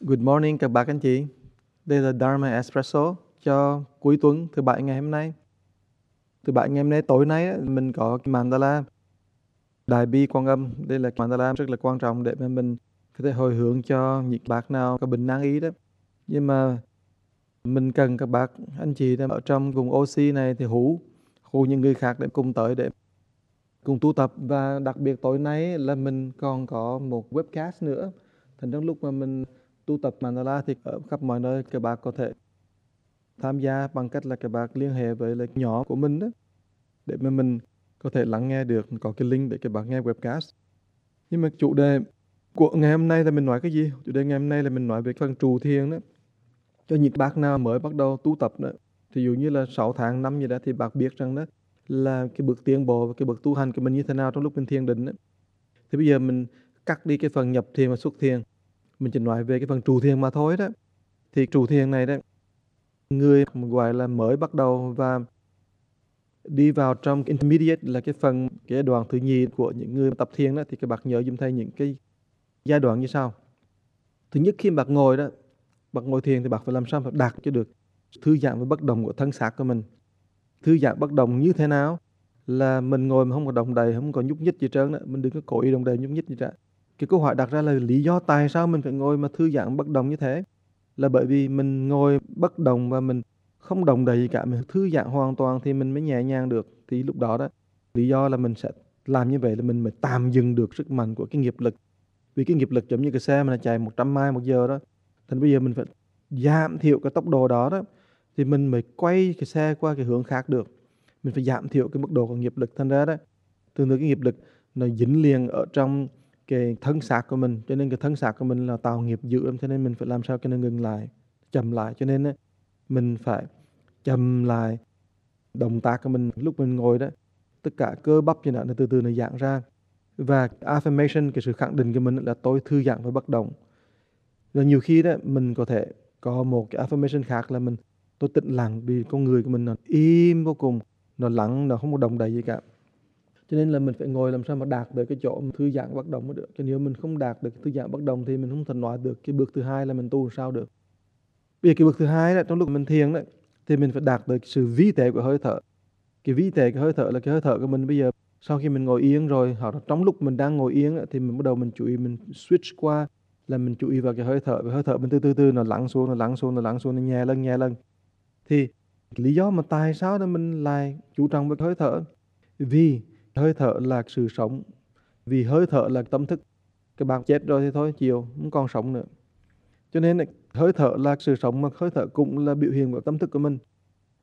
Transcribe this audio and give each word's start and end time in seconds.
Good 0.00 0.20
morning 0.20 0.58
các 0.58 0.68
bác 0.68 0.86
anh 0.86 0.98
chị. 0.98 1.26
Đây 1.86 2.00
là 2.00 2.12
Dharma 2.12 2.50
Espresso 2.50 3.16
cho 3.42 3.82
cuối 4.00 4.18
tuần 4.22 4.48
thứ 4.52 4.62
bảy 4.62 4.82
ngày 4.82 5.00
hôm 5.00 5.10
nay. 5.10 5.32
Thứ 6.46 6.52
bảy 6.52 6.68
ngày 6.70 6.82
hôm 6.82 6.90
nay 6.90 7.02
tối 7.02 7.26
nay 7.26 7.58
mình 7.58 7.92
có 7.92 8.18
mandala 8.24 8.84
đại 9.86 10.06
bi 10.06 10.26
quan 10.26 10.46
âm. 10.46 10.70
Đây 10.86 10.98
là 10.98 11.10
mandala 11.16 11.52
rất 11.52 11.70
là 11.70 11.76
quan 11.76 11.98
trọng 11.98 12.22
để 12.22 12.34
mà 12.38 12.48
mình 12.48 12.76
có 13.18 13.24
thể 13.24 13.32
hồi 13.32 13.54
hướng 13.54 13.82
cho 13.82 14.22
những 14.22 14.42
bác 14.48 14.70
nào 14.70 14.98
có 14.98 15.06
bệnh 15.06 15.26
nan 15.26 15.42
ý 15.42 15.60
đó. 15.60 15.68
Nhưng 16.26 16.46
mà 16.46 16.78
mình 17.64 17.92
cần 17.92 18.16
các 18.16 18.26
bác 18.26 18.52
anh 18.78 18.94
chị 18.94 19.16
ở 19.28 19.40
trong 19.40 19.72
vùng 19.72 19.94
oxy 19.94 20.32
này 20.32 20.54
thì 20.54 20.64
hữu 20.64 21.00
hú 21.42 21.64
những 21.64 21.80
người 21.80 21.94
khác 21.94 22.20
để 22.20 22.28
cùng 22.28 22.52
tới 22.52 22.74
để 22.74 22.90
cùng 23.84 23.98
tu 24.00 24.12
tập 24.12 24.32
và 24.36 24.78
đặc 24.78 24.96
biệt 24.96 25.22
tối 25.22 25.38
nay 25.38 25.78
là 25.78 25.94
mình 25.94 26.32
còn 26.32 26.66
có 26.66 26.98
một 26.98 27.32
webcast 27.32 27.72
nữa. 27.80 28.12
Thành 28.60 28.72
trong 28.72 28.84
lúc 28.84 29.04
mà 29.04 29.10
mình 29.10 29.44
tu 29.86 29.98
tập 30.02 30.16
mandala 30.20 30.62
thì 30.62 30.74
ở 30.82 31.00
khắp 31.10 31.22
mọi 31.22 31.40
nơi 31.40 31.62
các 31.62 31.82
bạn 31.82 31.98
có 32.02 32.10
thể 32.10 32.32
tham 33.42 33.58
gia 33.58 33.88
bằng 33.94 34.08
cách 34.08 34.26
là 34.26 34.36
các 34.36 34.48
bạn 34.48 34.68
liên 34.74 34.90
hệ 34.90 35.14
với 35.14 35.36
là 35.36 35.46
nhỏ 35.54 35.82
của 35.82 35.96
mình 35.96 36.18
đó, 36.18 36.26
để 37.06 37.16
mà 37.20 37.30
mình 37.30 37.58
có 37.98 38.10
thể 38.10 38.24
lắng 38.24 38.48
nghe 38.48 38.64
được, 38.64 38.86
có 39.00 39.12
cái 39.12 39.28
link 39.28 39.50
để 39.50 39.58
các 39.58 39.72
bạn 39.72 39.90
nghe 39.90 40.00
webcast. 40.00 40.52
Nhưng 41.30 41.42
mà 41.42 41.50
chủ 41.58 41.74
đề 41.74 42.00
của 42.54 42.70
ngày 42.76 42.92
hôm 42.92 43.08
nay 43.08 43.24
là 43.24 43.30
mình 43.30 43.46
nói 43.46 43.60
cái 43.60 43.72
gì? 43.72 43.92
Chủ 44.04 44.12
đề 44.12 44.24
ngày 44.24 44.38
hôm 44.38 44.48
nay 44.48 44.62
là 44.62 44.70
mình 44.70 44.86
nói 44.86 45.02
về 45.02 45.12
phần 45.18 45.36
trù 45.36 45.58
thiền 45.58 45.90
đó. 45.90 45.98
Cho 46.88 46.96
những 46.96 47.12
bác 47.16 47.36
nào 47.36 47.58
mới 47.58 47.78
bắt 47.78 47.94
đầu 47.94 48.16
tu 48.16 48.36
tập 48.40 48.60
đó 48.60 48.70
thì 49.14 49.24
dụ 49.24 49.34
như 49.34 49.50
là 49.50 49.66
6 49.68 49.92
tháng 49.92 50.22
năm 50.22 50.40
gì 50.40 50.46
đó 50.46 50.58
thì 50.64 50.72
bác 50.72 50.94
biết 50.94 51.16
rằng 51.16 51.34
đó, 51.34 51.44
là 51.88 52.28
cái 52.36 52.46
bước 52.46 52.64
tiến 52.64 52.86
bộ 52.86 53.06
và 53.06 53.14
cái 53.16 53.26
bước 53.26 53.42
tu 53.42 53.54
hành 53.54 53.72
của 53.72 53.82
mình 53.82 53.94
như 53.94 54.02
thế 54.02 54.14
nào 54.14 54.30
trong 54.30 54.42
lúc 54.42 54.56
mình 54.56 54.66
thiền 54.66 54.86
định 54.86 55.04
đó. 55.04 55.12
thì 55.92 55.98
bây 55.98 56.06
giờ 56.06 56.18
mình 56.18 56.46
cắt 56.86 57.06
đi 57.06 57.18
cái 57.18 57.30
phần 57.30 57.52
nhập 57.52 57.66
thiền 57.74 57.90
và 57.90 57.96
xuất 57.96 58.14
thiền 58.20 58.42
mình 58.98 59.12
chỉ 59.12 59.18
nói 59.18 59.44
về 59.44 59.58
cái 59.58 59.66
phần 59.66 59.80
trụ 59.80 60.00
thiền 60.00 60.20
mà 60.20 60.30
thôi 60.30 60.56
đó. 60.56 60.68
Thì 61.32 61.46
trụ 61.46 61.66
thiền 61.66 61.90
này 61.90 62.06
đó, 62.06 62.14
người 63.10 63.44
gọi 63.54 63.94
là 63.94 64.06
mới 64.06 64.36
bắt 64.36 64.54
đầu 64.54 64.94
và 64.96 65.20
đi 66.44 66.70
vào 66.70 66.94
trong 66.94 67.22
intermediate 67.24 67.80
là 67.82 68.00
cái 68.00 68.14
phần, 68.20 68.48
cái 68.66 68.82
đoạn 68.82 69.06
thứ 69.08 69.18
nhì 69.18 69.46
của 69.46 69.70
những 69.76 69.94
người 69.94 70.10
tập 70.18 70.30
thiền 70.34 70.56
đó, 70.56 70.64
thì 70.68 70.76
các 70.76 70.86
bạn 70.86 71.00
nhớ 71.04 71.22
giùm 71.22 71.36
thầy 71.36 71.52
những 71.52 71.70
cái 71.70 71.96
giai 72.64 72.80
đoạn 72.80 73.00
như 73.00 73.06
sau. 73.06 73.34
Thứ 74.30 74.40
nhất, 74.40 74.54
khi 74.58 74.70
bạn 74.70 74.94
ngồi 74.94 75.16
đó, 75.16 75.30
bạn 75.92 76.10
ngồi 76.10 76.20
thiền 76.20 76.42
thì 76.42 76.48
bạn 76.48 76.62
phải 76.64 76.72
làm 76.72 76.86
sao 76.86 77.00
phải 77.00 77.12
đạt 77.14 77.34
cho 77.42 77.50
được 77.50 77.68
thư 78.22 78.36
giãn 78.36 78.58
và 78.58 78.64
bất 78.64 78.82
động 78.82 79.04
của 79.04 79.12
thân 79.12 79.32
xác 79.32 79.56
của 79.56 79.64
mình. 79.64 79.82
Thư 80.62 80.78
giãn 80.78 80.98
bất 80.98 81.12
động 81.12 81.38
như 81.38 81.52
thế 81.52 81.66
nào? 81.66 81.98
Là 82.46 82.80
mình 82.80 83.08
ngồi 83.08 83.26
mà 83.26 83.34
không 83.34 83.46
có 83.46 83.52
động 83.52 83.74
đầy 83.74 83.94
không 83.94 84.12
có 84.12 84.22
nhúc 84.22 84.40
nhích 84.40 84.58
gì 84.60 84.68
trơn 84.68 84.92
đó, 84.92 84.98
mình 85.04 85.22
đừng 85.22 85.32
có 85.32 85.40
cố 85.46 85.60
ý 85.60 85.72
động 85.72 85.84
đầy 85.84 85.98
nhúc 85.98 86.10
nhích 86.10 86.28
gì 86.28 86.36
trơn 86.38 86.54
cái 86.98 87.06
câu 87.06 87.20
hỏi 87.20 87.34
đặt 87.34 87.50
ra 87.50 87.62
là 87.62 87.72
lý 87.72 88.02
do 88.02 88.20
tại 88.20 88.48
sao 88.48 88.66
mình 88.66 88.82
phải 88.82 88.92
ngồi 88.92 89.18
mà 89.18 89.28
thư 89.32 89.50
giãn 89.50 89.76
bất 89.76 89.88
động 89.88 90.10
như 90.10 90.16
thế? 90.16 90.42
Là 90.96 91.08
bởi 91.08 91.26
vì 91.26 91.48
mình 91.48 91.88
ngồi 91.88 92.20
bất 92.28 92.58
động 92.58 92.90
và 92.90 93.00
mình 93.00 93.22
không 93.58 93.84
động 93.84 94.04
đầy 94.04 94.18
gì 94.18 94.28
cả, 94.28 94.44
mình 94.44 94.62
thư 94.68 94.90
giãn 94.90 95.06
hoàn 95.06 95.36
toàn 95.36 95.60
thì 95.64 95.72
mình 95.72 95.92
mới 95.92 96.02
nhẹ 96.02 96.22
nhàng 96.22 96.48
được. 96.48 96.68
Thì 96.88 97.02
lúc 97.02 97.18
đó 97.18 97.36
đó, 97.36 97.48
lý 97.94 98.08
do 98.08 98.28
là 98.28 98.36
mình 98.36 98.54
sẽ 98.54 98.70
làm 99.06 99.30
như 99.30 99.38
vậy 99.38 99.56
là 99.56 99.62
mình 99.62 99.80
mới 99.80 99.92
tạm 100.00 100.30
dừng 100.30 100.54
được 100.54 100.74
sức 100.74 100.90
mạnh 100.90 101.14
của 101.14 101.26
cái 101.26 101.42
nghiệp 101.42 101.54
lực. 101.58 101.74
Vì 102.34 102.44
cái 102.44 102.56
nghiệp 102.56 102.70
lực 102.70 102.88
giống 102.88 103.02
như 103.02 103.10
cái 103.10 103.20
xe 103.20 103.42
mà 103.42 103.50
nó 103.50 103.56
chạy 103.56 103.78
100 103.78 104.14
mai 104.14 104.32
một 104.32 104.42
giờ 104.42 104.66
đó, 104.66 104.78
thành 105.28 105.40
bây 105.40 105.50
giờ 105.50 105.60
mình 105.60 105.74
phải 105.74 105.84
giảm 106.30 106.78
thiểu 106.78 106.98
cái 106.98 107.10
tốc 107.10 107.28
độ 107.28 107.48
đó 107.48 107.68
đó, 107.68 107.82
thì 108.36 108.44
mình 108.44 108.66
mới 108.66 108.82
quay 108.96 109.34
cái 109.38 109.46
xe 109.46 109.74
qua 109.74 109.94
cái 109.94 110.04
hướng 110.04 110.22
khác 110.22 110.48
được. 110.48 110.66
Mình 111.22 111.34
phải 111.34 111.44
giảm 111.44 111.68
thiểu 111.68 111.88
cái 111.88 112.02
mức 112.02 112.10
độ 112.10 112.26
của 112.26 112.34
nghiệp 112.34 112.58
lực. 112.58 112.76
Thành 112.76 112.88
ra 112.88 113.04
đó, 113.04 113.16
thường 113.74 113.88
thường 113.88 113.98
cái 113.98 114.08
nghiệp 114.08 114.20
lực 114.20 114.36
nó 114.74 114.88
dính 114.88 115.22
liền 115.22 115.48
ở 115.48 115.66
trong 115.72 116.08
cái 116.46 116.76
thân 116.80 117.00
xác 117.00 117.28
của 117.28 117.36
mình. 117.36 117.60
Cho 117.68 117.74
nên 117.74 117.90
cái 117.90 117.96
thân 117.96 118.16
xác 118.16 118.32
của 118.38 118.44
mình 118.44 118.66
là 118.66 118.76
tạo 118.76 119.00
nghiệp 119.00 119.20
dữ 119.22 119.52
cho 119.60 119.68
nên 119.68 119.84
mình 119.84 119.94
phải 119.94 120.08
làm 120.08 120.22
sao 120.22 120.38
cho 120.38 120.50
nó 120.50 120.56
ngừng 120.56 120.80
lại, 120.80 121.08
chậm 121.52 121.70
lại. 121.70 121.94
Cho 121.98 122.06
nên 122.06 122.32
mình 122.88 123.16
phải 123.16 123.44
chậm 124.04 124.44
lại 124.44 124.78
động 125.54 125.80
tác 125.80 126.02
của 126.02 126.08
mình. 126.08 126.30
Lúc 126.36 126.60
mình 126.60 126.76
ngồi 126.76 126.98
đó, 126.98 127.08
tất 127.62 127.70
cả 127.76 127.94
cơ 128.02 128.20
bắp 128.20 128.36
như 128.44 128.50
nó 128.50 128.64
từ 128.76 128.86
từ 128.86 129.02
nó 129.02 129.10
giãn 129.10 129.36
ra. 129.36 129.62
Và 130.18 130.48
affirmation, 130.60 131.30
cái 131.30 131.42
sự 131.42 131.52
khẳng 131.52 131.76
định 131.76 131.92
của 131.94 132.00
mình 132.00 132.16
là 132.16 132.34
tôi 132.34 132.60
thư 132.64 132.82
giãn 132.82 132.98
và 133.02 133.10
bất 133.10 133.28
động. 133.28 133.52
Và 134.54 134.62
nhiều 134.62 134.80
khi 134.80 135.02
đó, 135.02 135.14
mình 135.22 135.54
có 135.54 135.64
thể 135.64 135.86
có 136.20 136.42
một 136.42 136.68
cái 136.70 136.86
affirmation 136.86 137.22
khác 137.22 137.50
là 137.50 137.58
mình, 137.58 137.76
tôi 138.18 138.30
tĩnh 138.34 138.52
lặng 138.52 138.80
vì 138.84 139.04
con 139.08 139.24
người 139.24 139.42
của 139.42 139.50
mình 139.50 139.64
nó 139.64 139.74
im 139.84 140.44
vô 140.44 140.54
cùng, 140.54 140.80
nó 141.18 141.28
lặng 141.28 141.68
nó 141.68 141.76
không 141.76 141.92
có 141.92 141.98
động 141.98 142.18
đậy 142.18 142.32
gì 142.32 142.42
cả 142.42 142.60
cho 143.50 143.56
nên 143.56 143.72
là 143.72 143.78
mình 143.78 143.94
phải 143.98 144.08
ngồi 144.08 144.32
làm 144.32 144.44
sao 144.44 144.56
mà 144.56 144.66
đạt 144.66 144.94
được 144.94 145.04
cái 145.04 145.18
chỗ 145.22 145.42
thư 145.58 145.70
giãn 145.70 145.94
bất 145.94 146.08
động 146.08 146.26
mới 146.26 146.36
được. 146.36 146.46
Cho 146.58 146.64
nếu 146.64 146.78
mình 146.78 146.94
không 146.94 147.18
đạt 147.18 147.42
được 147.42 147.62
thư 147.62 147.70
giãn 147.70 147.90
bất 147.90 148.02
động 148.02 148.24
thì 148.24 148.36
mình 148.36 148.50
không 148.50 148.64
thể 148.64 148.74
nói 148.74 148.98
được 149.02 149.24
cái 149.24 149.34
bước 149.36 149.50
thứ 149.54 149.62
hai 149.62 149.86
là 149.86 149.94
mình 149.94 150.10
tu 150.10 150.30
sao 150.30 150.50
được. 150.50 150.68
Bây 151.62 151.70
giờ 151.70 151.74
cái 151.76 151.84
bước 151.84 151.98
thứ 151.98 152.06
hai 152.06 152.34
là 152.34 152.42
trong 152.42 152.58
lúc 152.58 152.68
mình 152.68 152.84
thiền 152.84 153.12
đấy 153.12 153.24
thì 153.66 153.76
mình 153.76 153.92
phải 153.92 154.00
đạt 154.00 154.28
được 154.28 154.38
sự 154.46 154.66
vi 154.66 154.92
tế 154.92 155.10
của 155.10 155.22
hơi 155.22 155.38
thở. 155.38 155.60
Cái 156.24 156.34
vi 156.34 156.50
tế 156.50 156.70
của 156.70 156.80
hơi 156.80 156.92
thở 156.92 157.10
là 157.14 157.20
cái 157.20 157.32
hơi 157.32 157.40
thở 157.40 157.58
của 157.58 157.66
mình. 157.66 157.86
Bây 157.86 157.96
giờ 157.96 158.10
sau 158.40 158.58
khi 158.58 158.68
mình 158.68 158.84
ngồi 158.84 159.02
yên 159.02 159.26
rồi, 159.26 159.54
hoặc 159.54 159.74
là 159.74 159.80
trong 159.86 160.04
lúc 160.04 160.22
mình 160.22 160.36
đang 160.36 160.56
ngồi 160.56 160.72
yên 160.72 160.98
thì 161.10 161.20
mình 161.20 161.38
bắt 161.38 161.44
đầu 161.44 161.54
mình 161.54 161.70
chú 161.74 161.86
ý, 161.86 161.96
mình 161.96 162.16
switch 162.28 162.74
qua 162.76 163.06
là 163.48 163.58
mình 163.58 163.74
chú 163.74 163.88
ý 163.88 164.00
vào 164.00 164.14
cái 164.14 164.26
hơi 164.26 164.40
thở. 164.40 164.62
Và 164.62 164.72
hơi 164.72 164.82
thở 164.82 164.98
mình 164.98 165.10
từ 165.10 165.18
từ 165.18 165.34
từ 165.34 165.52
nó 165.52 165.62
lắng 165.62 165.88
xuống, 165.88 166.08
nó 166.08 166.14
lắng 166.14 166.36
xuống, 166.36 166.54
nó 166.54 166.60
lắng 166.60 166.78
xuống, 166.78 166.96
nó 166.96 167.02
nhẹ 167.02 167.24
lên 167.24 167.42
nhẹ 167.42 167.58
lên 167.58 167.74
thì 168.48 168.68
lý 169.16 169.34
do 169.34 169.50
mà 169.50 169.62
tại 169.62 169.94
sao 169.94 170.18
đó 170.18 170.26
mình 170.26 170.64
lại 170.64 170.98
chú 171.16 171.28
trọng 171.28 171.48
với 171.48 171.56
hơi 171.60 171.74
thở? 171.74 172.04
Vì 172.58 173.00
hơi 173.36 173.54
thở 173.54 173.74
là 173.82 174.02
sự 174.06 174.28
sống. 174.28 174.62
Vì 175.26 175.42
hơi 175.42 175.66
thở 175.66 175.88
là 175.90 176.02
tâm 176.02 176.26
thức. 176.26 176.40
Cái 176.96 177.06
bạn 177.06 177.22
chết 177.22 177.46
rồi 177.46 177.60
thì 177.60 177.70
thôi 177.70 177.92
chiều 177.98 178.26
không 178.36 178.50
còn 178.50 178.68
sống 178.68 178.92
nữa. 178.92 179.04
Cho 179.92 180.00
nên 180.00 180.18
hơi 180.52 180.72
thở 180.72 180.94
là 180.98 181.16
sự 181.18 181.36
sống 181.36 181.60
mà 181.60 181.68
hơi 181.74 181.90
thở 181.90 182.06
cũng 182.06 182.46
là 182.46 182.54
biểu 182.54 182.72
hiện 182.72 182.92
của 182.92 183.00
tâm 183.00 183.18
thức 183.18 183.30
của 183.30 183.38
mình. 183.38 183.58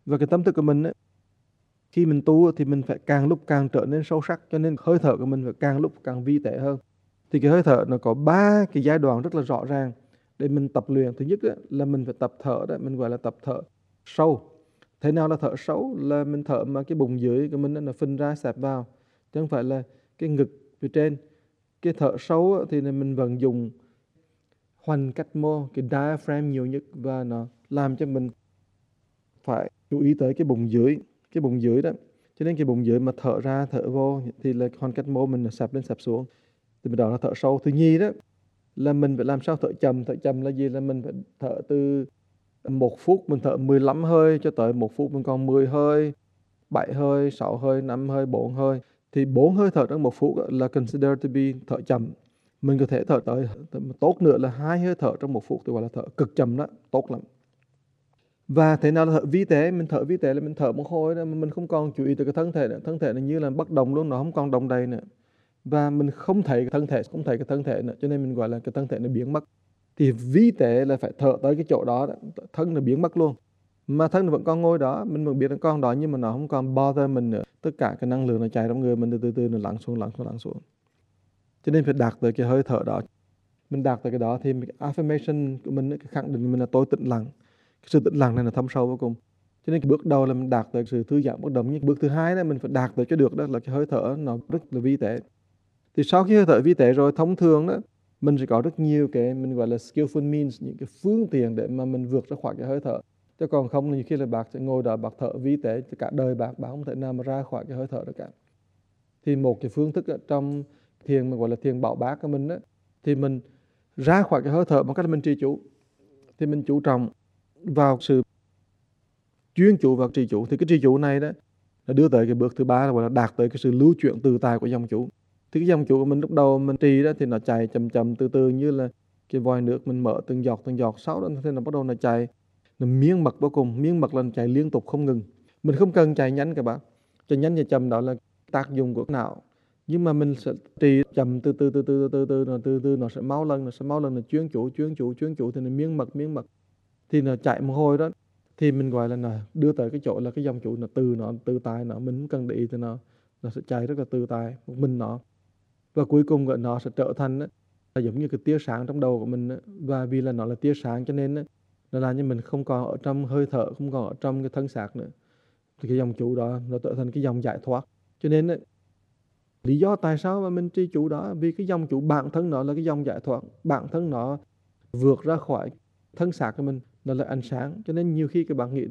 Và 0.06 0.18
cái 0.18 0.28
tâm 0.28 0.44
thức 0.44 0.56
của 0.56 0.62
mình 0.62 0.84
ấy, 0.84 0.94
khi 1.92 2.06
mình 2.06 2.22
tu 2.22 2.52
thì 2.52 2.66
mình 2.66 2.84
phải 2.84 3.00
càng 3.06 3.28
lúc 3.28 3.40
càng 3.48 3.70
trở 3.70 3.86
nên 3.86 4.04
sâu 4.04 4.22
sắc 4.28 4.42
cho 4.52 4.58
nên 4.58 4.76
hơi 4.80 5.00
thở 5.00 5.18
của 5.18 5.26
mình 5.26 5.44
phải 5.44 5.54
càng 5.60 5.80
lúc 5.80 5.94
càng 6.04 6.24
vi 6.24 6.40
tế 6.40 6.58
hơn. 6.58 6.78
Thì 7.32 7.40
cái 7.40 7.52
hơi 7.52 7.64
thở 7.64 7.86
nó 7.88 7.98
có 7.98 8.14
ba 8.14 8.66
cái 8.74 8.84
giai 8.84 9.00
đoạn 9.00 9.22
rất 9.22 9.36
là 9.36 9.42
rõ 9.42 9.66
ràng 9.66 9.92
để 10.40 10.48
mình 10.48 10.70
tập 10.70 10.90
luyện. 10.90 11.14
Thứ 11.14 11.26
nhất 11.26 11.40
ấy, 11.42 11.56
là 11.70 11.86
mình 11.86 12.06
phải 12.06 12.14
tập 12.20 12.34
thở 12.40 12.66
đó 12.68 12.78
mình 12.80 12.98
gọi 12.98 13.10
là 13.10 13.18
tập 13.18 13.36
thở 13.44 13.62
sâu. 14.06 14.50
Thế 15.02 15.12
nào 15.12 15.28
là 15.28 15.38
thở 15.42 15.56
sâu? 15.58 15.98
Là 16.00 16.24
mình 16.24 16.44
thở 16.44 16.64
mà 16.64 16.84
cái 16.84 16.96
bụng 16.96 17.20
dưới 17.20 17.50
của 17.50 17.58
mình 17.58 17.74
nó 17.74 17.92
phình 17.94 18.16
ra 18.16 18.36
sạp 18.36 18.58
vào 18.58 18.88
chứ 19.34 19.40
không 19.42 19.48
phải 19.48 19.64
là 19.64 19.84
cái 20.18 20.30
ngực 20.30 20.50
phía 20.80 20.88
trên. 20.88 21.18
Cái 21.82 21.94
thở 21.94 22.16
sâu 22.20 22.66
thì 22.70 22.82
mình 22.82 23.16
vẫn 23.16 23.42
dùng 23.42 23.70
hoành 24.76 25.14
cách 25.14 25.36
mô, 25.36 25.68
cái 25.74 25.86
diaphragm 25.92 26.52
nhiều 26.52 26.66
nhất 26.66 26.84
và 26.94 27.24
nó 27.24 27.48
làm 27.70 27.96
cho 27.96 28.06
mình 28.06 28.30
phải 29.44 29.72
chú 29.90 30.00
ý 30.00 30.14
tới 30.20 30.34
cái 30.34 30.46
bụng 30.46 30.72
dưới, 30.72 30.98
cái 31.32 31.42
bụng 31.42 31.62
dưới 31.62 31.82
đó. 31.82 31.92
Cho 32.40 32.46
nên 32.46 32.56
cái 32.56 32.66
bụng 32.66 32.86
dưới 32.86 33.00
mà 33.00 33.12
thở 33.18 33.40
ra, 33.42 33.66
thở 33.66 33.90
vô 33.90 34.22
thì 34.44 34.54
là 34.54 34.70
hoành 34.80 34.92
cách 34.92 35.08
mô 35.08 35.26
mình 35.26 35.52
sập 35.52 35.74
lên 35.74 35.84
sập 35.84 36.02
xuống. 36.02 36.26
Thì 36.84 36.90
mình 36.90 36.98
đó 36.98 37.10
là 37.10 37.18
thở 37.18 37.32
sâu. 37.36 37.60
Thứ 37.64 37.72
nhì 37.72 37.98
đó 37.98 38.10
là 38.76 38.94
mình 38.94 39.18
phải 39.18 39.26
làm 39.26 39.42
sao 39.42 39.56
thở 39.56 39.72
chậm. 39.74 40.06
Thở 40.06 40.16
chậm 40.16 40.42
là 40.42 40.52
gì? 40.52 40.70
Là 40.70 40.80
mình 40.80 41.02
phải 41.02 41.14
thở 41.40 41.62
từ 41.68 42.06
một 42.68 43.00
phút, 43.00 43.24
mình 43.28 43.40
thở 43.40 43.58
15 43.58 44.04
hơi 44.04 44.40
cho 44.40 44.52
tới 44.52 44.74
một 44.74 44.92
phút. 44.96 45.12
Mình 45.12 45.24
còn 45.24 45.46
10 45.46 45.68
hơi 45.68 46.14
7 46.70 46.94
hơi 46.94 47.32
6 47.32 47.58
hơi 47.58 47.82
5 47.82 48.10
hơi 48.10 48.26
4 48.26 48.54
hơi 48.54 48.80
thì 49.14 49.26
bốn 49.26 49.56
hơi 49.56 49.72
thở 49.72 49.86
trong 49.86 50.04
một 50.04 50.14
phút 50.16 50.38
là 50.50 50.68
consider 50.68 51.12
to 51.22 51.30
be 51.34 51.42
thở 51.68 51.82
chậm. 51.82 52.08
Mình 52.62 52.78
có 52.78 52.86
thể 52.86 53.04
thở 53.04 53.20
tới 53.26 53.46
tốt 54.00 54.18
nữa 54.20 54.38
là 54.38 54.50
hai 54.50 54.80
hơi 54.80 54.96
thở 54.96 55.12
trong 55.20 55.34
một 55.34 55.44
phút 55.48 55.62
thì 55.66 55.74
gọi 55.74 55.82
là 55.82 55.88
thở 55.94 56.02
cực 56.18 56.36
chậm 56.36 56.58
đó, 56.58 56.68
tốt 56.92 57.12
lắm. 57.12 57.22
Và 58.48 58.76
thế 58.76 58.92
nào 58.92 59.06
là 59.06 59.12
thở 59.12 59.26
vi 59.26 59.46
tế? 59.46 59.72
Mình 59.72 59.88
thở 59.88 60.04
vi 60.04 60.18
tế 60.18 60.34
là 60.34 60.40
mình 60.40 60.56
thở 60.56 60.72
một 60.72 60.88
hồi 60.88 61.16
đó 61.16 61.26
mà 61.26 61.36
mình 61.36 61.50
không 61.50 61.68
còn 61.68 61.92
chú 61.92 62.06
ý 62.06 62.16
tới 62.16 62.26
cái 62.26 62.34
thân 62.34 62.52
thể 62.52 62.68
nữa. 62.68 62.80
Thân 62.84 63.00
thể 63.00 63.14
nó 63.14 63.20
như 63.20 63.40
là 63.40 63.50
bất 63.50 63.70
động 63.70 63.96
luôn, 63.96 64.10
nó 64.10 64.18
không 64.18 64.32
còn 64.32 64.52
động 64.52 64.68
đầy 64.68 64.88
nữa. 64.88 65.02
Và 65.66 65.90
mình 65.90 66.12
không 66.12 66.44
thấy 66.44 66.62
cái 66.62 66.70
thân 66.70 66.88
thể, 66.88 67.02
không 67.12 67.24
thấy 67.24 67.38
cái 67.38 67.46
thân 67.50 67.64
thể 67.64 67.82
nữa, 67.82 67.94
cho 68.02 68.08
nên 68.08 68.24
mình 68.24 68.34
gọi 68.34 68.50
là 68.50 68.60
cái 68.60 68.72
thân 68.76 68.88
thể 68.88 69.00
nó 69.00 69.10
biến 69.10 69.34
mất. 69.34 69.44
Thì 69.98 70.12
vi 70.12 70.52
tế 70.52 70.86
là 70.86 70.98
phải 70.98 71.12
thở 71.18 71.38
tới 71.42 71.56
cái 71.56 71.66
chỗ 71.70 71.84
đó, 71.84 72.08
thân 72.54 72.74
nó 72.74 72.82
biến 72.82 73.02
mất 73.02 73.18
luôn 73.18 73.36
mà 73.88 74.08
thân 74.08 74.30
vẫn 74.30 74.44
còn 74.44 74.62
ngồi 74.62 74.80
đó, 74.80 75.06
mình 75.06 75.26
vẫn 75.26 75.40
biết 75.40 75.52
nó 75.52 75.58
còn 75.62 75.82
đó 75.82 75.92
nhưng 75.92 76.12
mà 76.12 76.18
nó 76.18 76.32
không 76.32 76.48
còn 76.48 76.76
bother 76.76 77.10
mình 77.10 77.30
nữa. 77.30 77.44
Tất 77.62 77.72
cả 77.78 77.96
cái 78.02 78.08
năng 78.10 78.26
lượng 78.26 78.42
nó 78.42 78.48
chạy 78.48 78.68
trong 78.68 78.80
người 78.80 78.96
mình 78.96 79.12
từ 79.12 79.18
từ 79.18 79.32
từ 79.32 79.50
nó 79.50 79.58
lắng 79.58 79.78
xuống 79.78 80.00
lắng 80.00 80.12
xuống 80.18 80.28
lắng 80.28 80.40
xuống. 80.40 80.58
Cho 81.64 81.72
nên 81.72 81.84
phải 81.84 81.94
đạt 81.94 82.14
tới 82.20 82.32
cái 82.32 82.48
hơi 82.48 82.64
thở 82.64 82.80
đó. 82.86 83.02
Mình 83.70 83.84
đạt 83.84 84.04
tới 84.04 84.12
cái 84.12 84.20
đó 84.20 84.40
thì 84.44 84.54
affirmation 84.80 85.58
của 85.66 85.72
mình 85.72 85.90
cái 85.90 86.08
khẳng 86.10 86.34
định 86.34 86.52
mình 86.52 86.60
là 86.60 86.66
tôi 86.66 86.86
tĩnh 86.86 87.04
lặng. 87.04 87.26
Cái 87.82 87.88
sự 87.88 88.00
tĩnh 88.00 88.16
lặng 88.16 88.36
này 88.36 88.46
là 88.46 88.52
thâm 88.52 88.68
sâu 88.70 88.88
vô 88.88 88.98
cùng. 88.98 89.14
Cho 89.68 89.72
nên 89.72 89.82
cái 89.82 89.90
bước 89.90 90.06
đầu 90.06 90.26
là 90.26 90.34
mình 90.34 90.50
đạt 90.50 90.68
tới 90.72 90.86
sự 90.86 91.04
thư 91.04 91.22
giãn 91.22 91.42
bất 91.42 91.54
động 91.54 91.68
nhưng 91.72 91.86
bước 91.86 91.98
thứ 92.02 92.08
hai 92.08 92.36
là 92.36 92.44
mình 92.44 92.60
phải 92.60 92.72
đạt 92.74 92.92
tới 92.96 93.06
cho 93.06 93.16
được 93.16 93.36
đó 93.36 93.48
là 93.50 93.60
cái 93.60 93.76
hơi 93.76 93.86
thở 93.86 94.16
nó 94.20 94.38
rất 94.50 94.74
là 94.74 94.80
vi 94.80 94.98
tế. 94.98 95.20
Thì 95.98 96.04
sau 96.04 96.24
khi 96.24 96.36
hơi 96.36 96.46
thở 96.46 96.62
vi 96.62 96.74
tế 96.74 96.94
rồi, 96.94 97.12
thông 97.16 97.36
thường 97.36 97.68
đó, 97.68 97.78
mình 98.22 98.38
sẽ 98.38 98.46
có 98.46 98.62
rất 98.62 98.80
nhiều 98.80 99.08
cái, 99.12 99.34
mình 99.34 99.56
gọi 99.56 99.68
là 99.68 99.78
skillful 99.78 100.30
means, 100.30 100.62
những 100.62 100.78
cái 100.78 100.88
phương 101.04 101.28
tiện 101.28 101.56
để 101.56 101.68
mà 101.68 101.86
mình 101.86 102.08
vượt 102.08 102.30
ra 102.30 102.38
khỏi 102.44 102.56
cái 102.58 102.68
hơi 102.68 102.80
thở 102.80 103.02
chứ 103.40 103.48
còn 103.48 103.70
không 103.70 103.92
thì 103.92 103.96
nhiều 103.96 104.04
khi 104.08 104.18
là 104.18 104.26
bạc 104.26 104.48
sẽ 104.54 104.60
ngồi 104.60 104.84
đó 104.84 104.98
bạc 104.98 105.14
thở 105.20 105.38
vi 105.38 105.58
tế 105.58 105.82
cả 106.00 106.10
đời 106.14 106.36
bạc 106.36 106.60
bạc 106.60 106.68
không 106.68 106.86
thể 106.86 106.96
nào 106.96 107.14
mà 107.14 107.24
ra 107.24 107.44
khỏi 107.44 107.66
cái 107.68 107.78
hơi 107.78 107.88
thở 107.88 108.04
được 108.08 108.14
cả. 108.18 108.28
Thì 109.26 109.36
một 109.36 109.58
cái 109.62 109.70
phương 109.70 109.92
thức 109.92 110.06
trong 110.28 110.64
thiền 111.06 111.30
mà 111.30 111.38
gọi 111.38 111.50
là 111.50 111.56
thiền 111.56 111.82
bảo 111.82 111.96
bác 111.96 112.22
của 112.22 112.28
mình 112.28 112.48
đó, 112.48 112.56
thì 113.04 113.16
mình 113.16 113.40
ra 113.98 114.24
khỏi 114.24 114.44
cái 114.44 114.54
hơi 114.54 114.66
thở 114.66 114.84
bằng 114.84 114.96
cách 114.96 115.06
là 115.06 115.12
mình 115.12 115.22
trì 115.22 115.36
chủ 115.40 115.60
thì 116.38 116.46
mình 116.46 116.64
chú 116.64 116.80
trọng 116.80 117.10
vào 117.64 117.98
sự 118.02 118.22
chuyên 119.56 119.78
chủ 119.78 119.96
và 119.96 120.08
trì 120.14 120.28
chủ 120.28 120.46
thì 120.46 120.58
cái 120.58 120.68
trì 120.68 120.80
chủ 120.82 120.98
này 120.98 121.20
đó 121.20 121.32
là 121.88 121.94
đưa 121.94 122.10
tới 122.10 122.26
cái 122.26 122.36
bước 122.36 122.56
thứ 122.56 122.64
ba 122.64 122.86
là 122.86 122.92
gọi 122.92 123.04
là 123.04 123.10
đạt 123.10 123.34
tới 123.38 123.50
cái 123.50 123.58
sự 123.58 123.72
lưu 123.72 123.94
chuyển 123.98 124.20
từ 124.20 124.38
tài 124.38 124.60
của 124.60 124.68
dòng 124.68 124.88
chủ 124.88 125.10
thì 125.52 125.60
cái 125.60 125.68
dòng 125.68 125.86
chủ 125.86 125.98
của 125.98 126.06
mình 126.06 126.20
lúc 126.20 126.32
đầu 126.32 126.60
mình 126.60 126.78
trì 126.78 127.04
đó 127.04 127.12
thì 127.20 127.26
nó 127.26 127.40
chạy 127.40 127.68
chậm 127.68 127.90
chậm 127.90 128.16
từ 128.16 128.28
từ 128.28 128.50
như 128.50 128.72
là 128.72 128.90
cái 129.30 129.42
vòi 129.42 129.62
nước 129.62 129.88
mình 129.88 130.00
mở 130.00 130.22
từng 130.28 130.44
giọt 130.44 130.62
từng 130.66 130.78
giọt. 130.78 130.96
Sau 131.00 131.22
đó 131.22 131.30
thì 131.44 131.52
nó 131.52 131.62
bắt 131.62 131.74
đầu 131.74 131.84
nó 131.84 131.94
chạy 131.94 132.28
nó 132.80 132.88
miếng 132.88 133.24
mật 133.24 133.36
vô 133.40 133.50
cùng, 133.50 133.82
miếng 133.82 134.02
mật 134.02 134.14
là 134.14 134.24
chạy 134.36 134.48
liên 134.48 134.70
tục 134.70 134.88
không 134.88 135.06
ngừng. 135.06 135.22
Mình 135.64 135.76
không 135.76 135.92
cần 135.92 136.16
chạy 136.16 136.32
nhanh 136.32 136.54
các 136.54 136.62
bạn 136.62 136.80
chạy 137.28 137.38
nhanh 137.38 137.56
và 137.56 137.64
chậm 137.64 137.90
đó 137.90 138.02
là 138.02 138.16
tác 138.52 138.72
dụng 138.72 138.94
của 138.94 139.06
não. 139.08 139.42
Nhưng 139.88 140.04
mà 140.04 140.14
mình 140.14 140.36
sẽ 140.36 140.52
trì 140.80 141.02
chậm 141.14 141.42
từ 141.42 141.52
từ 141.52 141.70
từ 141.70 141.82
từ 141.82 142.08
từ 142.12 142.26
từ, 142.26 142.46
nó, 142.48 142.58
từ 142.64 142.80
từ, 142.80 142.96
nó 142.96 143.10
sẽ 143.10 143.22
máu 143.22 143.46
lần 143.46 143.66
nó 143.66 143.72
sẽ 143.72 143.86
máu 143.86 144.00
lần 144.00 144.16
nó 144.16 144.22
chuyên 144.22 144.50
chủ 144.50 144.70
chuyên 144.70 144.96
chủ 144.96 145.14
chuyên 145.14 145.36
chủ 145.36 145.52
thì 145.52 145.62
nó 145.62 145.70
miếng 145.70 145.98
mật 145.98 146.16
miếng 146.16 146.34
mật 146.34 146.46
thì 147.10 147.22
nó 147.22 147.36
chạy 147.36 147.62
một 147.62 147.74
hồi 147.74 147.98
đó, 147.98 148.10
thì 148.58 148.72
mình 148.72 148.90
gọi 148.90 149.10
là 149.10 149.16
nó 149.16 149.32
đưa 149.54 149.72
tới 149.72 149.90
cái 149.90 150.02
chỗ 150.04 150.20
là 150.20 150.32
cái 150.32 150.44
dòng 150.44 150.60
chủ 150.60 150.76
nó 150.76 150.88
từ 150.94 151.16
nó, 151.18 151.34
từ 151.46 151.60
tài 151.60 151.86
nó. 151.86 152.00
Mình 152.00 152.28
cần 152.28 152.48
để 152.48 152.56
ý 152.56 152.68
thì 152.68 152.78
nó 152.78 152.98
nó 153.42 153.50
sẽ 153.50 153.62
chạy 153.68 153.88
rất 153.88 153.98
là 153.98 154.06
từ 154.10 154.26
tài 154.26 154.56
một 154.68 154.76
mình 154.78 154.98
nó. 154.98 155.20
Và 155.94 156.06
cuối 156.06 156.24
cùng 156.24 156.46
gọi 156.46 156.58
nó 156.58 156.80
sẽ 156.80 156.92
trở 156.96 157.14
thành 157.18 157.40
là 157.40 158.02
giống 158.02 158.20
như 158.20 158.28
cái 158.28 158.40
tia 158.46 158.58
sáng 158.60 158.88
trong 158.88 159.00
đầu 159.00 159.20
của 159.20 159.26
mình 159.26 159.50
và 159.66 160.06
vì 160.06 160.22
là 160.22 160.32
nó 160.32 160.46
là 160.46 160.56
tia 160.56 160.74
sáng 160.74 161.06
cho 161.06 161.14
nên 161.14 161.46
nó 161.94 162.00
làm 162.00 162.18
cho 162.18 162.24
mình 162.24 162.42
không 162.42 162.64
còn 162.64 162.88
ở 162.88 162.98
trong 163.04 163.26
hơi 163.26 163.46
thở 163.52 163.74
không 163.74 163.92
còn 163.92 164.08
ở 164.08 164.14
trong 164.22 164.42
cái 164.44 164.50
thân 164.50 164.68
xác 164.68 164.96
nữa. 164.96 165.08
Thì 165.82 165.90
cái 165.90 165.98
dòng 165.98 166.14
chủ 166.14 166.36
đó 166.36 166.60
nó 166.70 166.78
trở 166.78 166.94
thành 166.96 167.12
cái 167.12 167.24
dòng 167.24 167.44
giải 167.44 167.60
thoát. 167.64 167.86
Cho 168.20 168.30
nên 168.30 168.48
đó, 168.48 168.56
lý 169.64 169.78
do 169.80 169.96
tại 169.96 170.18
sao 170.18 170.42
mà 170.42 170.50
mình 170.50 170.70
tri 170.70 170.88
chủ 170.88 171.10
đó? 171.10 171.34
Vì 171.40 171.52
cái 171.52 171.68
dòng 171.68 171.88
chủ 171.88 172.02
bản 172.02 172.30
thân 172.30 172.50
nó 172.50 172.64
là 172.64 172.74
cái 172.74 172.84
dòng 172.84 173.06
giải 173.06 173.20
thoát. 173.24 173.44
Bản 173.64 173.88
thân 173.92 174.10
nó 174.10 174.38
vượt 174.92 175.22
ra 175.24 175.38
khỏi 175.38 175.72
thân 176.16 176.32
xác 176.32 176.52
của 176.58 176.64
mình 176.64 176.80
nó 177.06 177.14
là 177.14 177.26
ánh 177.26 177.42
sáng. 177.42 177.82
Cho 177.86 177.94
nên 177.94 178.14
nhiều 178.14 178.28
khi 178.28 178.44
các 178.44 178.58
bạn 178.58 178.74
nghĩ 178.74 178.88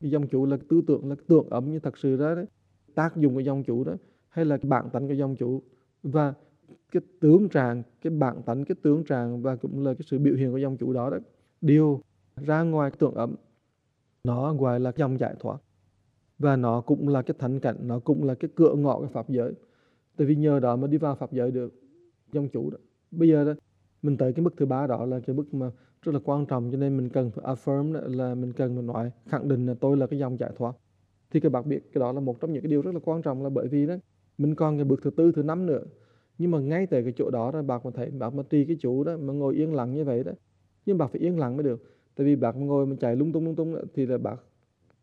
cái 0.00 0.10
dòng 0.10 0.28
chủ 0.28 0.46
là 0.46 0.56
tư 0.68 0.82
tưởng 0.86 1.08
là 1.08 1.16
tưởng 1.26 1.48
ấm 1.50 1.70
như 1.70 1.78
thật 1.78 1.98
sự 1.98 2.16
đó 2.16 2.34
đấy. 2.34 2.46
Tác 2.94 3.16
dụng 3.16 3.34
của 3.34 3.40
dòng 3.40 3.64
chủ 3.64 3.84
đó 3.84 3.92
hay 4.28 4.44
là 4.44 4.56
cái 4.56 4.68
bản 4.68 4.90
tánh 4.92 5.08
của 5.08 5.14
dòng 5.14 5.36
chủ. 5.36 5.62
Và 6.02 6.34
cái 6.92 7.02
tướng 7.20 7.48
trạng 7.48 7.82
cái 8.02 8.10
bản 8.10 8.42
tánh 8.42 8.64
cái 8.64 8.76
tướng 8.82 9.04
trạng 9.04 9.42
và 9.42 9.56
cũng 9.56 9.84
là 9.84 9.94
cái 9.94 10.02
sự 10.06 10.18
biểu 10.18 10.34
hiện 10.34 10.52
của 10.52 10.58
dòng 10.58 10.76
chủ 10.76 10.92
đó 10.92 11.10
đó. 11.10 11.18
Đều 11.60 12.00
ra 12.46 12.62
ngoài 12.62 12.90
tưởng 12.98 13.14
ấm. 13.14 13.34
Nó 14.24 14.54
gọi 14.54 14.80
là 14.80 14.92
dòng 14.96 15.18
giải 15.18 15.34
thoát. 15.40 15.58
Và 16.38 16.56
nó 16.56 16.80
cũng 16.80 17.08
là 17.08 17.22
cái 17.22 17.34
thánh 17.38 17.60
cảnh, 17.60 17.76
nó 17.80 17.98
cũng 17.98 18.24
là 18.24 18.34
cái 18.34 18.50
cửa 18.54 18.74
ngõ 18.74 19.00
cái 19.00 19.10
pháp 19.12 19.28
giới. 19.28 19.52
Tại 20.16 20.26
vì 20.26 20.34
nhờ 20.34 20.60
đó 20.60 20.76
mà 20.76 20.86
đi 20.86 20.98
vào 20.98 21.14
pháp 21.16 21.32
giới 21.32 21.50
được 21.50 21.74
dòng 22.32 22.48
chủ 22.48 22.70
đó. 22.70 22.78
Bây 23.10 23.28
giờ 23.28 23.44
đó, 23.44 23.52
mình 24.02 24.16
tới 24.16 24.32
cái 24.32 24.44
mức 24.44 24.54
thứ 24.56 24.66
ba 24.66 24.86
đó 24.86 25.06
là 25.06 25.20
cái 25.20 25.36
mức 25.36 25.54
mà 25.54 25.70
rất 26.02 26.12
là 26.12 26.20
quan 26.24 26.46
trọng, 26.46 26.70
cho 26.70 26.78
nên 26.78 26.96
mình 26.96 27.08
cần 27.08 27.30
phải 27.30 27.54
affirm 27.54 27.92
là 28.16 28.34
mình 28.34 28.52
cần 28.52 28.74
phải 28.74 28.82
nói, 28.82 29.10
khẳng 29.26 29.48
định 29.48 29.66
là 29.66 29.74
tôi 29.80 29.96
là 29.96 30.06
cái 30.06 30.18
dòng 30.18 30.38
giải 30.38 30.50
thoát. 30.56 30.76
Thì 31.30 31.40
các 31.40 31.52
bạn 31.52 31.68
biết 31.68 31.80
cái 31.92 32.00
đó 32.00 32.12
là 32.12 32.20
một 32.20 32.40
trong 32.40 32.52
những 32.52 32.62
cái 32.62 32.70
điều 32.70 32.82
rất 32.82 32.94
là 32.94 33.00
quan 33.04 33.22
trọng 33.22 33.42
là 33.42 33.48
bởi 33.50 33.68
vì 33.68 33.86
đó, 33.86 33.94
mình 34.38 34.54
còn 34.54 34.76
cái 34.76 34.84
bước 34.84 35.00
thứ 35.02 35.10
tư, 35.10 35.32
thứ 35.32 35.42
năm 35.42 35.66
nữa. 35.66 35.82
Nhưng 36.38 36.50
mà 36.50 36.58
ngay 36.60 36.86
tại 36.86 37.02
cái 37.02 37.12
chỗ 37.16 37.30
đó 37.30 37.50
đó, 37.52 37.62
bạn 37.62 37.80
mà 37.84 37.90
thấy, 37.94 38.10
bạn 38.10 38.36
mà 38.36 38.42
trì 38.50 38.64
cái 38.64 38.76
chủ 38.80 39.04
đó 39.04 39.16
mà 39.16 39.32
ngồi 39.32 39.54
yên 39.54 39.74
lặng 39.74 39.94
như 39.94 40.04
vậy 40.04 40.24
đó, 40.24 40.32
nhưng 40.86 40.98
bạn 40.98 41.08
phải 41.12 41.20
yên 41.20 41.38
lặng 41.38 41.56
mới 41.56 41.64
được 41.64 41.97
tại 42.18 42.24
vì 42.26 42.36
bạn 42.36 42.66
ngồi 42.66 42.86
mà 42.86 42.96
chạy 43.00 43.16
lung 43.16 43.32
tung 43.32 43.44
lung 43.44 43.56
tung 43.56 43.76
thì 43.94 44.06
là 44.06 44.18
bạn 44.18 44.36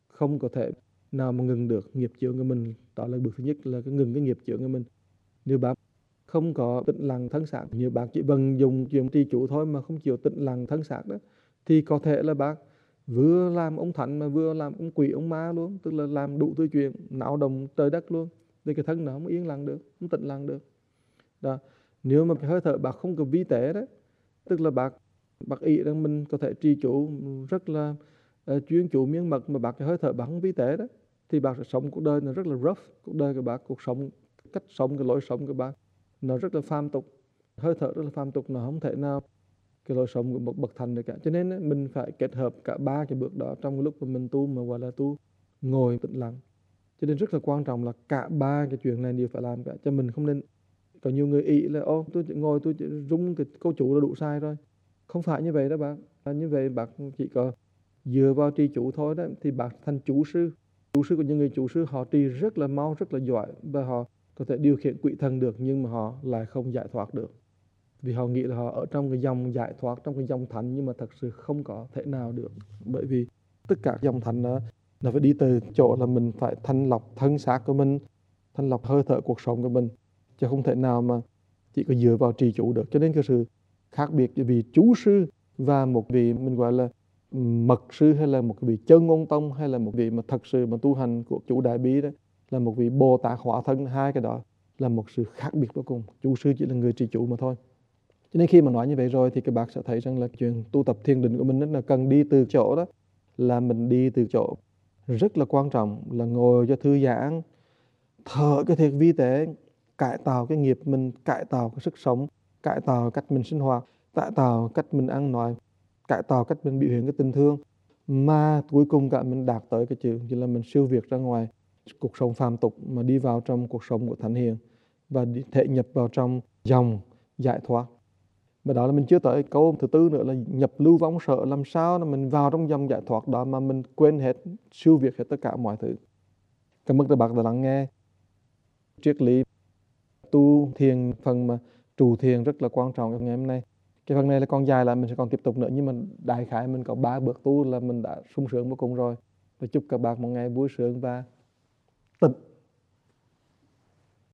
không 0.07 0.39
có 0.39 0.47
thể 0.47 0.71
nào 1.11 1.31
mà 1.31 1.43
ngừng 1.43 1.67
được 1.67 1.95
nghiệp 1.95 2.11
chướng 2.21 2.37
của 2.37 2.43
mình. 2.43 2.73
Đó 2.95 3.07
là 3.07 3.17
bước 3.17 3.31
thứ 3.37 3.43
nhất, 3.43 3.57
là 3.67 3.81
cái 3.85 3.93
ngừng 3.93 4.13
cái 4.13 4.23
nghiệp 4.23 4.39
chướng 4.47 4.59
của 4.59 4.67
mình. 4.67 4.83
Nếu 5.45 5.57
bạn 5.57 5.75
không 6.25 6.53
có 6.53 6.83
tĩnh 6.87 7.07
lặng, 7.07 7.29
thân 7.29 7.45
xác, 7.45 7.65
như 7.71 7.89
bác 7.89 8.05
chỉ 8.13 8.21
vận 8.21 8.59
dùng 8.59 8.85
chuyện 8.89 9.09
trì 9.09 9.23
chủ 9.23 9.47
thôi 9.47 9.65
mà 9.65 9.81
không 9.81 9.99
chịu 9.99 10.17
tĩnh 10.17 10.45
lặng, 10.45 10.67
thân 10.67 10.83
xác 10.83 11.07
đó, 11.07 11.15
thì 11.65 11.81
có 11.81 11.99
thể 11.99 12.23
là 12.23 12.33
bác 12.33 12.55
vừa 13.07 13.49
làm 13.49 13.77
ông 13.77 13.93
thánh 13.93 14.19
mà 14.19 14.27
vừa 14.27 14.53
làm 14.53 14.73
ông 14.79 14.91
quỷ, 14.91 15.11
ông 15.11 15.29
ma 15.29 15.51
luôn. 15.51 15.77
Tức 15.83 15.93
là 15.93 16.07
làm 16.07 16.39
đủ 16.39 16.53
thứ 16.57 16.67
chuyện 16.71 16.91
não 17.09 17.37
đồng 17.37 17.67
trời 17.77 17.89
đất 17.89 18.11
luôn. 18.11 18.27
Thì 18.65 18.73
cái 18.73 18.83
thân 18.83 19.05
nó 19.05 19.11
không 19.11 19.27
yên 19.27 19.47
lặng 19.47 19.65
được, 19.65 19.77
không 19.99 20.09
tĩnh 20.09 20.23
lặng 20.23 20.47
được. 20.47 20.65
Đó, 21.41 21.57
nếu 22.03 22.25
mà 22.25 22.35
cái 22.35 22.49
hơi 22.49 22.61
thở 22.61 22.77
bác 22.77 22.95
không 22.95 23.15
có 23.15 23.23
vi 23.23 23.43
tế 23.43 23.73
đấy 23.73 23.85
tức 24.49 24.61
là 24.61 24.71
bác 24.71 24.93
bác 25.47 25.61
y 25.61 25.83
rằng 25.83 26.03
mình 26.03 26.25
có 26.25 26.37
thể 26.37 26.53
trì 26.53 26.75
chủ 26.81 27.09
rất 27.49 27.69
là 27.69 27.95
uh, 28.51 28.63
chuyên 28.67 28.87
chủ 28.87 29.05
miếng 29.05 29.29
mật 29.29 29.49
mà 29.49 29.59
bác 29.59 29.71
cái 29.77 29.87
hơi 29.87 29.97
thở 29.97 30.13
bác 30.13 30.25
không 30.25 30.41
vi 30.41 30.51
tế 30.51 30.77
đó. 30.77 30.87
Thì 31.29 31.39
bác 31.39 31.57
sẽ 31.57 31.63
sống 31.63 31.91
cuộc 31.91 32.03
đời 32.03 32.21
nó 32.21 32.33
rất 32.33 32.47
là 32.47 32.55
rough 32.55 32.79
cuộc 33.03 33.15
đời 33.15 33.33
của 33.33 33.41
bác 33.41 33.61
cuộc 33.67 33.81
sống 33.81 34.09
cách 34.53 34.63
sống 34.69 34.97
cái 34.97 35.07
lối 35.07 35.21
sống 35.21 35.47
của 35.47 35.53
bác 35.53 35.71
nó 36.21 36.37
rất 36.37 36.55
là 36.55 36.61
phàm 36.61 36.89
tục. 36.89 37.13
Hơi 37.57 37.75
thở 37.79 37.93
rất 37.95 38.03
là 38.03 38.09
phàm 38.09 38.31
tục 38.31 38.49
nó 38.49 38.65
không 38.65 38.79
thể 38.79 38.95
nào 38.95 39.21
cái 39.85 39.97
lối 39.97 40.07
sống 40.07 40.33
của 40.33 40.39
một 40.39 40.57
bậc 40.57 40.71
thành 40.75 40.95
được 40.95 41.01
cả. 41.01 41.17
Cho 41.23 41.31
nên 41.31 41.69
mình 41.69 41.87
phải 41.93 42.11
kết 42.11 42.35
hợp 42.35 42.55
cả 42.63 42.77
ba 42.77 43.05
cái 43.05 43.19
bước 43.19 43.35
đó 43.35 43.55
trong 43.61 43.75
cái 43.75 43.83
lúc 43.83 43.95
mà 44.01 44.07
mình 44.07 44.29
tu 44.29 44.47
mà 44.47 44.63
gọi 44.63 44.79
là 44.79 44.91
tu 44.91 45.17
ngồi 45.61 45.97
tĩnh 45.97 46.19
lặng. 46.19 46.39
Cho 47.01 47.07
nên 47.07 47.17
rất 47.17 47.33
là 47.33 47.39
quan 47.43 47.63
trọng 47.63 47.83
là 47.83 47.91
cả 48.09 48.29
ba 48.29 48.67
cái 48.69 48.77
chuyện 48.83 49.01
này 49.01 49.13
đều 49.13 49.27
phải 49.27 49.41
làm 49.41 49.63
cả. 49.63 49.75
Cho 49.83 49.91
mình 49.91 50.11
không 50.11 50.25
nên 50.25 50.41
có 51.01 51.09
nhiều 51.09 51.27
người 51.27 51.43
ý 51.43 51.67
là 51.67 51.79
ô 51.79 52.05
tôi 52.13 52.23
chỉ 52.27 52.33
ngồi 52.35 52.59
tôi 52.63 52.73
chỉ 52.73 52.85
rung 53.09 53.35
cái 53.35 53.45
câu 53.59 53.73
chủ 53.73 53.95
là 53.95 54.01
đủ 54.01 54.15
sai 54.15 54.39
rồi 54.39 54.55
không 55.15 55.23
phải 55.23 55.41
như 55.41 55.51
vậy 55.51 55.69
đó 55.69 55.77
bạn. 55.77 55.97
À, 56.23 56.31
như 56.31 56.49
vậy 56.49 56.69
bạn 56.69 56.89
chỉ 57.17 57.27
có 57.27 57.51
dựa 58.05 58.33
vào 58.35 58.51
trì 58.51 58.67
chủ 58.67 58.91
thôi 58.91 59.15
đó, 59.15 59.23
thì 59.41 59.51
bạn 59.51 59.71
thành 59.85 59.99
chủ 59.99 60.23
sư. 60.25 60.51
Chủ 60.93 61.03
sư 61.03 61.15
của 61.15 61.21
những 61.21 61.37
người 61.37 61.49
chủ 61.49 61.67
sư, 61.67 61.85
họ 61.87 62.03
trì 62.03 62.23
rất 62.23 62.57
là 62.57 62.67
mau, 62.67 62.95
rất 62.99 63.13
là 63.13 63.19
giỏi 63.19 63.47
và 63.63 63.83
họ 63.83 64.05
có 64.35 64.45
thể 64.45 64.57
điều 64.57 64.77
khiển 64.77 64.97
quỷ 65.01 65.15
thần 65.19 65.39
được 65.39 65.55
nhưng 65.59 65.83
mà 65.83 65.89
họ 65.89 66.15
lại 66.23 66.45
không 66.45 66.73
giải 66.73 66.87
thoát 66.91 67.13
được. 67.13 67.33
Vì 68.01 68.13
họ 68.13 68.27
nghĩ 68.27 68.43
là 68.43 68.55
họ 68.55 68.71
ở 68.71 68.85
trong 68.85 69.09
cái 69.09 69.21
dòng 69.21 69.53
giải 69.53 69.73
thoát, 69.79 69.99
trong 70.03 70.15
cái 70.15 70.25
dòng 70.25 70.45
thánh 70.49 70.75
nhưng 70.75 70.85
mà 70.85 70.93
thật 70.97 71.09
sự 71.21 71.29
không 71.29 71.63
có 71.63 71.87
thể 71.93 72.05
nào 72.05 72.31
được. 72.31 72.51
Bởi 72.85 73.05
vì 73.05 73.27
tất 73.67 73.75
cả 73.83 73.97
dòng 74.01 74.21
thánh 74.21 74.43
đó 74.43 74.59
là 75.01 75.11
phải 75.11 75.19
đi 75.19 75.33
từ 75.39 75.59
chỗ 75.73 75.95
là 75.99 76.05
mình 76.05 76.31
phải 76.31 76.55
thanh 76.63 76.89
lọc 76.89 77.11
thân 77.15 77.37
xác 77.37 77.65
của 77.65 77.73
mình, 77.73 77.99
thanh 78.53 78.69
lọc 78.69 78.85
hơi 78.85 79.03
thở 79.05 79.21
cuộc 79.21 79.41
sống 79.41 79.63
của 79.63 79.69
mình, 79.69 79.89
chứ 80.37 80.47
không 80.49 80.63
thể 80.63 80.75
nào 80.75 81.01
mà 81.01 81.15
chỉ 81.73 81.83
có 81.83 81.93
dựa 81.93 82.15
vào 82.15 82.31
trì 82.31 82.51
chủ 82.51 82.73
được. 82.73 82.91
Cho 82.91 82.99
nên 82.99 83.13
cái 83.13 83.23
sự 83.23 83.45
khác 83.95 84.13
biệt 84.13 84.31
vì 84.35 84.63
chú 84.73 84.93
sư 84.95 85.25
và 85.57 85.85
một 85.85 86.09
vị 86.09 86.33
mình 86.33 86.55
gọi 86.55 86.73
là 86.73 86.89
ừ, 87.31 87.37
mật 87.39 87.93
sư 87.93 88.13
hay 88.13 88.27
là 88.27 88.41
một 88.41 88.61
vị 88.61 88.77
chân 88.85 89.07
ngôn 89.07 89.25
tông 89.25 89.53
hay 89.53 89.69
là 89.69 89.77
một 89.77 89.91
vị 89.93 90.09
mà 90.09 90.23
thật 90.27 90.45
sự 90.45 90.65
mà 90.65 90.77
tu 90.81 90.93
hành 90.93 91.23
của 91.23 91.39
chủ 91.47 91.61
đại 91.61 91.77
bi 91.77 92.01
đó, 92.01 92.09
là 92.49 92.59
một 92.59 92.71
vị 92.77 92.89
bồ 92.89 93.17
tát 93.17 93.39
hóa 93.41 93.61
thân, 93.65 93.85
hai 93.85 94.13
cái 94.13 94.23
đó 94.23 94.41
là 94.77 94.89
một 94.89 95.09
sự 95.09 95.23
khác 95.23 95.53
biệt 95.53 95.73
vô 95.73 95.81
cùng. 95.85 96.03
Chủ 96.23 96.35
sư 96.35 96.53
chỉ 96.57 96.65
là 96.65 96.75
người 96.75 96.93
trì 96.93 97.07
chủ 97.07 97.25
mà 97.25 97.35
thôi. 97.39 97.55
Cho 98.33 98.37
nên 98.37 98.47
khi 98.47 98.61
mà 98.61 98.71
nói 98.71 98.87
như 98.87 98.95
vậy 98.95 99.07
rồi 99.07 99.31
thì 99.31 99.41
các 99.41 99.51
bạn 99.51 99.69
sẽ 99.69 99.81
thấy 99.85 99.99
rằng 99.99 100.19
là 100.19 100.27
chuyện 100.27 100.63
tu 100.71 100.83
tập 100.83 100.97
thiền 101.03 101.21
định 101.21 101.37
của 101.37 101.43
mình 101.43 101.59
rất 101.59 101.69
là 101.71 101.81
cần 101.81 102.09
đi 102.09 102.23
từ 102.23 102.45
chỗ 102.49 102.75
đó, 102.75 102.85
là 103.37 103.59
mình 103.59 103.89
đi 103.89 104.09
từ 104.09 104.25
chỗ 104.29 104.55
rất 105.07 105.37
là 105.37 105.45
quan 105.45 105.69
trọng, 105.69 106.03
là 106.11 106.25
ngồi 106.25 106.67
cho 106.67 106.75
thư 106.75 106.99
giãn, 106.99 107.41
thở 108.25 108.63
cái 108.67 108.75
thiệt 108.77 108.91
vi 108.97 109.11
tế, 109.11 109.47
cải 109.97 110.17
tạo 110.17 110.45
cái 110.45 110.57
nghiệp 110.57 110.79
mình, 110.85 111.11
cải 111.25 111.45
tạo 111.45 111.69
cái 111.69 111.79
sức 111.79 111.97
sống, 111.97 112.27
cải 112.63 112.81
tạo 112.81 113.11
cách 113.11 113.31
mình 113.31 113.43
sinh 113.43 113.59
hoạt 113.59 113.85
cải 114.15 114.31
tạo 114.35 114.71
cách 114.73 114.93
mình 114.93 115.07
ăn 115.07 115.31
nói, 115.31 115.55
cải 116.07 116.23
tạo 116.23 116.43
cách 116.43 116.57
mình 116.63 116.79
biểu 116.79 116.89
hiện 116.89 117.03
cái 117.03 117.13
tình 117.17 117.31
thương. 117.31 117.57
Mà 118.07 118.61
cuối 118.71 118.85
cùng 118.89 119.09
cả 119.09 119.23
mình 119.23 119.45
đạt 119.45 119.63
tới 119.69 119.85
cái 119.85 119.97
chữ 120.01 120.19
như 120.29 120.35
là 120.35 120.47
mình 120.47 120.61
siêu 120.65 120.85
việt 120.85 121.09
ra 121.09 121.17
ngoài 121.17 121.47
cuộc 121.99 122.17
sống 122.17 122.33
phàm 122.33 122.57
tục 122.57 122.75
mà 122.87 123.03
đi 123.03 123.17
vào 123.17 123.41
trong 123.41 123.67
cuộc 123.67 123.83
sống 123.83 124.07
của 124.07 124.15
thánh 124.15 124.35
hiền 124.35 124.57
và 125.09 125.25
đi 125.25 125.43
thể 125.51 125.67
nhập 125.67 125.87
vào 125.93 126.07
trong 126.07 126.41
dòng 126.63 126.99
giải 127.37 127.59
thoát. 127.63 127.85
Và 128.63 128.73
đó 128.73 128.87
là 128.87 128.93
mình 128.93 129.05
chưa 129.05 129.19
tới 129.19 129.43
câu 129.43 129.75
thứ 129.79 129.87
tư 129.87 130.09
nữa 130.11 130.23
là 130.23 130.33
nhập 130.47 130.71
lưu 130.77 130.97
vong 130.97 131.17
sợ 131.27 131.45
làm 131.45 131.65
sao 131.65 131.99
là 131.99 132.05
mình 132.05 132.29
vào 132.29 132.51
trong 132.51 132.69
dòng 132.69 132.89
giải 132.89 133.01
thoát 133.05 133.27
đó 133.27 133.45
mà 133.45 133.59
mình 133.59 133.83
quên 133.95 134.19
hết, 134.19 134.37
siêu 134.71 134.97
việt 134.97 135.17
hết 135.17 135.25
tất 135.29 135.37
cả 135.41 135.55
mọi 135.55 135.77
thứ. 135.77 135.95
Cảm 136.85 137.01
ơn 137.01 137.07
các 137.07 137.15
bạn 137.15 137.35
đã 137.35 137.43
lắng 137.43 137.61
nghe 137.61 137.87
triết 139.01 139.21
lý 139.21 139.43
tu 140.31 140.71
thiền 140.75 141.11
phần 141.23 141.47
mà 141.47 141.59
trụ 141.97 142.15
thiền 142.15 142.43
rất 142.43 142.61
là 142.61 142.69
quan 142.69 142.93
trọng 142.93 143.25
ngày 143.25 143.37
hôm 143.37 143.47
nay 143.47 143.61
cái 144.05 144.17
phần 144.17 144.27
này 144.27 144.39
là 144.39 144.45
còn 144.45 144.67
dài 144.67 144.85
là 144.85 144.95
mình 144.95 145.09
sẽ 145.09 145.15
còn 145.15 145.29
tiếp 145.29 145.39
tục 145.43 145.57
nữa, 145.57 145.69
nhưng 145.71 145.85
mà 145.85 145.93
đại 146.17 146.45
khái 146.45 146.67
mình 146.67 146.83
có 146.83 146.95
ba 146.95 147.19
bước 147.19 147.43
tu 147.43 147.63
là 147.63 147.79
mình 147.79 148.01
đã 148.01 148.21
sung 148.35 148.47
sướng 148.51 148.69
vô 148.69 148.75
cùng 148.75 148.95
rồi. 148.95 149.15
Và 149.59 149.67
chúc 149.67 149.83
các 149.89 149.97
bạn 149.97 150.21
một 150.21 150.27
ngày 150.27 150.49
vui 150.49 150.69
sướng 150.77 151.01
và 151.01 151.23
tịnh. 152.21 152.54